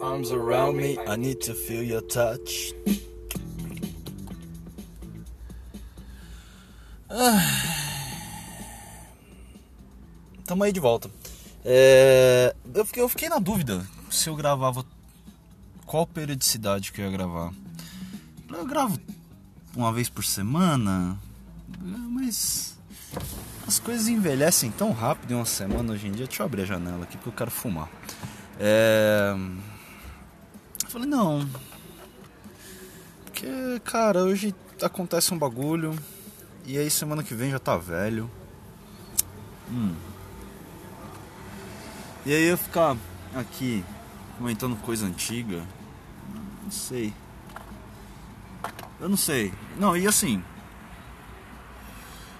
[0.00, 2.74] arms around me, I need to feel your touch.
[10.44, 11.10] Tamo aí de volta.
[11.64, 14.84] É, eu, fiquei, eu fiquei na dúvida se eu gravava
[15.84, 17.52] qual periodicidade que eu ia gravar.
[18.48, 18.98] Eu gravo
[19.76, 21.18] uma vez por semana,
[22.10, 22.78] mas
[23.66, 26.26] as coisas envelhecem tão rápido em uma semana hoje em dia.
[26.26, 27.88] Deixa eu abrir a janela aqui porque eu quero fumar.
[28.58, 29.34] É...
[30.88, 31.46] Eu falei, não.
[33.26, 33.46] Porque,
[33.84, 35.94] cara, hoje acontece um bagulho.
[36.64, 38.30] E aí semana que vem já tá velho.
[39.70, 39.94] Hum.
[42.24, 42.96] E aí eu ficar
[43.34, 43.84] aqui
[44.38, 45.62] comentando coisa antiga.
[46.64, 47.12] Não sei.
[48.98, 49.52] Eu não sei.
[49.76, 50.42] Não, e assim.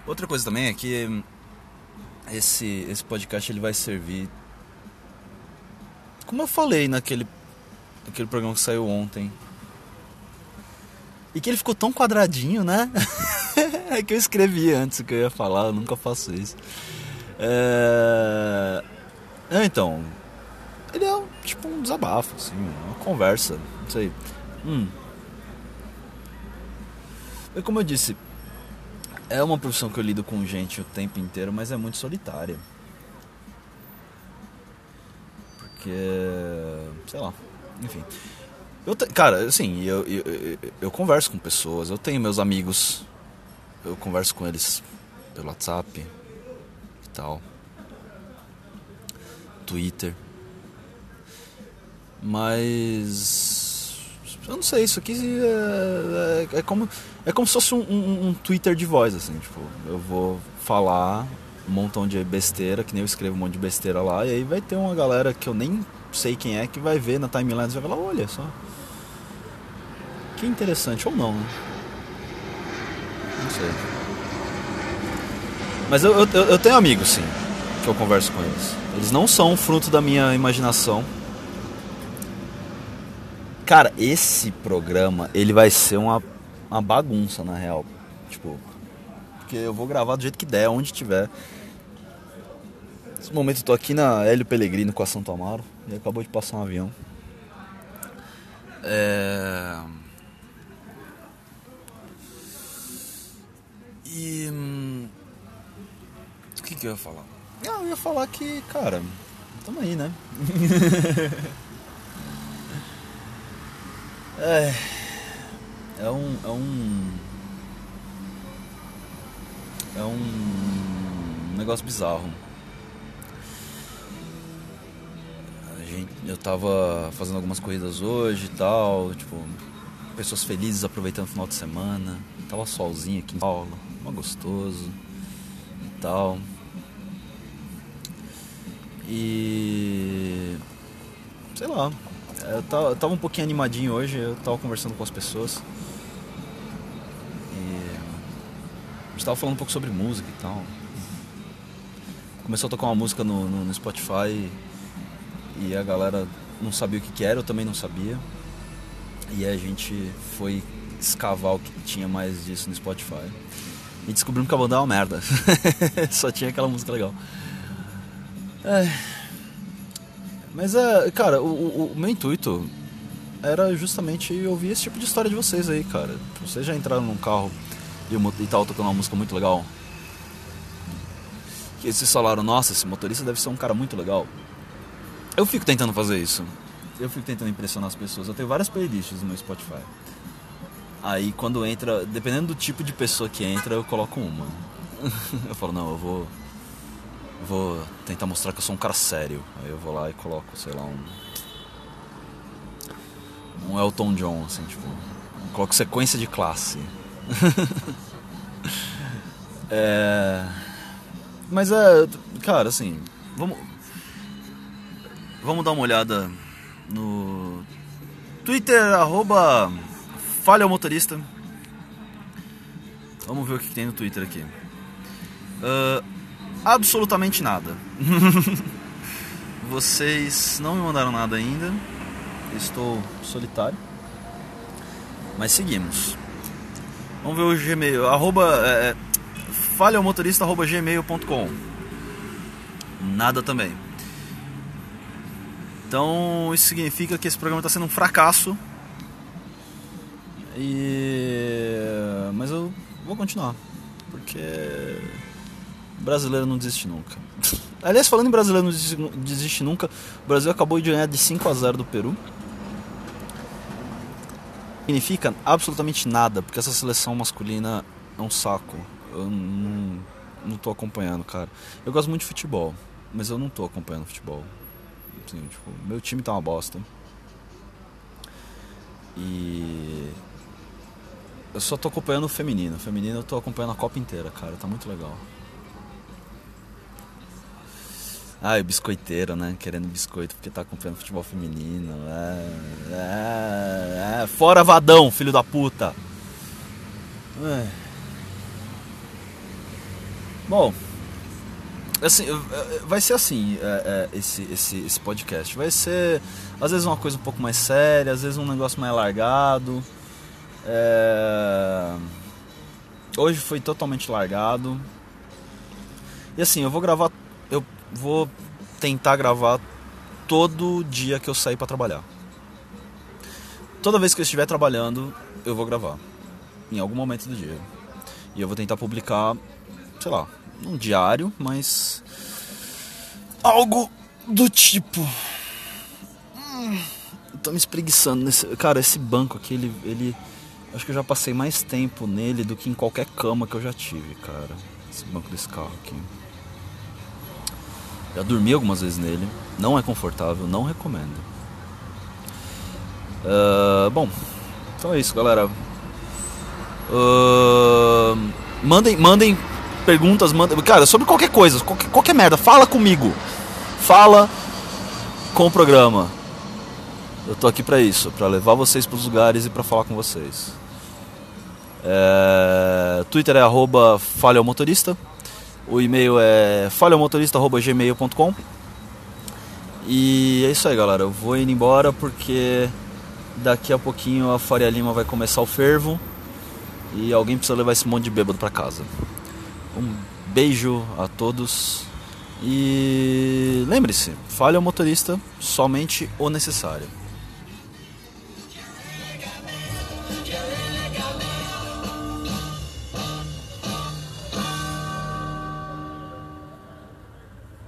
[0.07, 1.23] Outra coisa também é que
[2.33, 4.27] esse, esse podcast ele vai servir.
[6.25, 7.27] Como eu falei naquele,
[8.09, 9.33] naquele programa que saiu ontem.
[11.35, 12.91] E que ele ficou tão quadradinho, né?
[13.91, 16.57] é que eu escrevi antes o que eu ia falar, eu nunca faço isso.
[17.39, 18.83] É...
[19.65, 20.03] Então,
[20.93, 22.55] ele é tipo um desabafo, assim,
[22.87, 24.13] uma conversa, não sei.
[24.65, 24.89] Hum.
[27.55, 28.17] É como eu disse,
[29.31, 32.57] é uma profissão que eu lido com gente o tempo inteiro, mas é muito solitária.
[35.59, 35.91] Porque,
[37.07, 37.33] sei lá,
[37.83, 38.03] enfim.
[38.87, 43.05] Eu te, cara, assim, eu, eu, eu, eu converso com pessoas, eu tenho meus amigos,
[43.85, 44.83] eu converso com eles
[45.35, 47.41] pelo WhatsApp e tal.
[49.67, 50.15] Twitter.
[52.23, 53.97] Mas.
[54.49, 56.89] Eu não sei, isso aqui é, é, é como,
[57.27, 59.39] é como se fosse um, um, um, Twitter de voz, assim.
[59.39, 61.27] Tipo, eu vou falar
[61.69, 64.45] um montão de besteira, que nem eu escrevo um monte de besteira lá, e aí
[64.45, 67.69] vai ter uma galera que eu nem sei quem é que vai ver na timeline
[67.69, 68.45] e vai falar: olha só.
[70.37, 71.47] Que interessante, ou não, né?
[73.43, 73.71] Não sei.
[75.91, 77.25] Mas eu, eu, eu tenho amigos, sim,
[77.83, 78.75] que eu converso com eles.
[78.95, 81.05] Eles não são fruto da minha imaginação.
[83.65, 86.23] Cara, esse programa, ele vai ser uma,
[86.71, 87.85] uma bagunça, na real.
[88.31, 88.59] Tipo,
[89.39, 91.29] porque eu vou gravar do jeito que der, onde tiver.
[93.19, 95.65] Nesse momento eu tô aqui na Hélio Pellegrino com a Santo Amaro.
[95.89, 96.93] E acabou de passar um avião.
[98.85, 99.81] É...
[104.07, 104.49] E...
[104.51, 105.09] Hum,
[106.59, 107.25] o que que eu ia falar?
[107.67, 109.03] Ah, eu ia falar que, cara,
[109.65, 110.13] tamo aí, né?
[114.39, 114.73] é,
[116.01, 117.11] é um, é um.
[119.97, 122.33] É um negócio bizarro.
[126.27, 129.37] Eu tava fazendo algumas corridas hoje e tal, tipo,
[130.17, 132.19] pessoas felizes aproveitando o final de semana.
[132.49, 133.71] Tava solzinho aqui em Paulo,
[134.03, 134.91] mó gostoso
[135.85, 136.39] e tal.
[139.09, 140.57] E.
[141.55, 141.91] Sei lá.
[142.45, 145.63] Eu tava, eu tava um pouquinho animadinho hoje, eu tava conversando com as pessoas.
[147.55, 147.97] E.
[149.09, 150.63] A gente tava falando um pouco sobre música e tal.
[152.45, 154.51] Começou a tocar uma música no, no, no Spotify
[155.61, 156.27] e a galera
[156.61, 158.19] não sabia o que, que era, eu também não sabia.
[159.37, 160.63] E a gente foi
[161.01, 163.31] escavar o que tinha mais disso no Spotify.
[164.07, 165.21] E descobrimos que a banda é uma merda.
[166.11, 167.15] Só tinha aquela música legal.
[168.65, 168.91] É.
[170.55, 172.69] Mas é, cara, o, o, o, meu intuito
[173.43, 176.17] era justamente ouvir esse tipo de história de vocês aí, cara.
[176.41, 177.51] Vocês já entraram num carro
[178.11, 179.65] e, e tal tocando uma música muito legal.
[181.81, 184.27] Que vocês falaram, nossa, esse motorista deve ser um cara muito legal.
[185.39, 186.45] Eu fico tentando fazer isso.
[186.99, 188.27] Eu fico tentando impressionar as pessoas.
[188.27, 189.81] Eu tenho várias playlists no meu Spotify.
[191.01, 194.49] Aí quando entra, dependendo do tipo de pessoa que entra, eu coloco uma.
[195.49, 196.27] eu falo, não, eu vou
[197.47, 199.41] vou tentar mostrar que eu sou um cara sério.
[199.63, 200.99] Aí eu vou lá e coloco, sei lá, um.
[203.71, 204.83] Um Elton John, assim, tipo.
[205.53, 206.81] Coloco sequência de classe.
[209.71, 210.49] é.
[211.49, 212.09] Mas é.
[212.43, 213.01] Cara, assim.
[213.37, 213.57] Vamos.
[215.43, 216.31] Vamos dar uma olhada
[216.93, 217.63] no
[218.45, 219.73] Twitter, arroba
[220.43, 221.21] Falha o Motorista.
[223.27, 224.41] Vamos ver o que tem no Twitter aqui.
[225.61, 226.05] Uh,
[226.65, 227.77] absolutamente nada.
[229.69, 231.73] Vocês não me mandaram nada ainda.
[232.57, 233.77] Estou solitário.
[235.37, 236.17] Mas seguimos.
[237.23, 238.09] Vamos ver o Gmail.
[238.09, 238.97] Arroba, é, é
[239.77, 241.51] falhaomotorista.gmail.com
[243.03, 243.88] Nada também.
[245.89, 248.57] Então isso significa que esse programa está sendo um fracasso.
[250.55, 251.79] E
[252.35, 252.71] mas eu
[253.07, 253.55] vou continuar,
[254.11, 254.39] porque
[255.99, 257.17] brasileiro não desiste nunca.
[257.83, 258.69] Aliás, falando em brasileiro
[258.99, 259.87] não desiste nunca,
[260.25, 262.15] o Brasil acabou de ganhar de 5 a 0 do Peru.
[264.85, 267.85] Significa absolutamente nada, porque essa seleção masculina
[268.19, 268.77] é um saco.
[269.13, 270.01] Eu não,
[270.45, 271.49] não tô acompanhando, cara.
[271.85, 272.75] Eu gosto muito de futebol,
[273.13, 274.45] mas eu não tô acompanhando futebol.
[275.29, 276.81] Assim, tipo, meu time tá uma bosta.
[279.15, 280.11] E
[281.53, 282.77] eu só tô acompanhando o feminino.
[282.77, 284.53] O feminino eu tô acompanhando a Copa inteira, cara.
[284.57, 285.15] Tá muito legal.
[288.41, 289.57] Ah, o biscoiteiro, né?
[289.59, 291.95] Querendo biscoito porque tá acompanhando futebol feminino.
[292.09, 294.27] É, é, é.
[294.27, 295.95] Fora Vadão, filho da puta.
[297.43, 297.67] É.
[300.49, 300.73] Bom,
[302.07, 302.27] assim,
[302.87, 305.57] vai ser assim é, é, esse, esse, esse podcast.
[305.57, 306.23] Vai ser
[306.61, 309.83] às vezes uma coisa um pouco mais séria, às vezes um negócio mais largado.
[310.65, 311.97] É...
[313.17, 314.81] Hoje foi totalmente largado.
[316.37, 317.11] E assim, eu vou gravar.
[317.51, 318.31] Eu vou
[318.79, 319.61] tentar gravar
[320.29, 322.05] todo dia que eu sair para trabalhar.
[323.83, 325.13] Toda vez que eu estiver trabalhando,
[325.45, 325.97] eu vou gravar.
[326.71, 327.59] Em algum momento do dia.
[328.37, 329.37] E eu vou tentar publicar,
[329.99, 330.29] sei lá,
[330.67, 332.03] um diário, mas
[333.43, 333.91] algo
[334.27, 335.01] do tipo.
[336.37, 336.79] Hum,
[337.43, 338.47] tô me espreguiçando nesse.
[338.57, 340.17] Cara, esse banco aqui, ele, ele.
[340.75, 343.63] Acho que eu já passei mais tempo nele do que em qualquer cama que eu
[343.63, 344.51] já tive, cara.
[344.91, 345.95] Esse banco desse carro aqui.
[348.15, 349.27] Já dormi algumas vezes nele.
[349.59, 351.17] Não é confortável, não recomendo.
[353.25, 354.09] Uh, bom,
[354.79, 355.47] então é isso, galera.
[356.91, 358.17] Uh,
[358.63, 359.37] mandem, mandem
[359.89, 363.11] perguntas, manda, cara, sobre qualquer coisa, qualquer, qualquer merda, fala comigo.
[363.81, 364.29] Fala
[365.33, 366.09] com o programa.
[367.27, 369.95] Eu tô aqui para isso, para levar vocês para os lugares e para falar com
[369.95, 370.53] vocês.
[371.83, 373.99] É, Twitter é arroba.
[375.67, 378.35] O e-mail é falhamotorista.gmail.com.
[379.87, 381.05] E é isso aí, galera.
[381.05, 382.69] Eu vou indo embora porque
[383.39, 385.99] daqui a pouquinho a Faria Lima vai começar o fervo
[386.95, 388.83] e alguém precisa levar esse monte de bêbado para casa.
[389.77, 389.95] Um
[390.33, 391.85] beijo a todos
[392.43, 396.87] e lembre-se, fale ao motorista somente o necessário.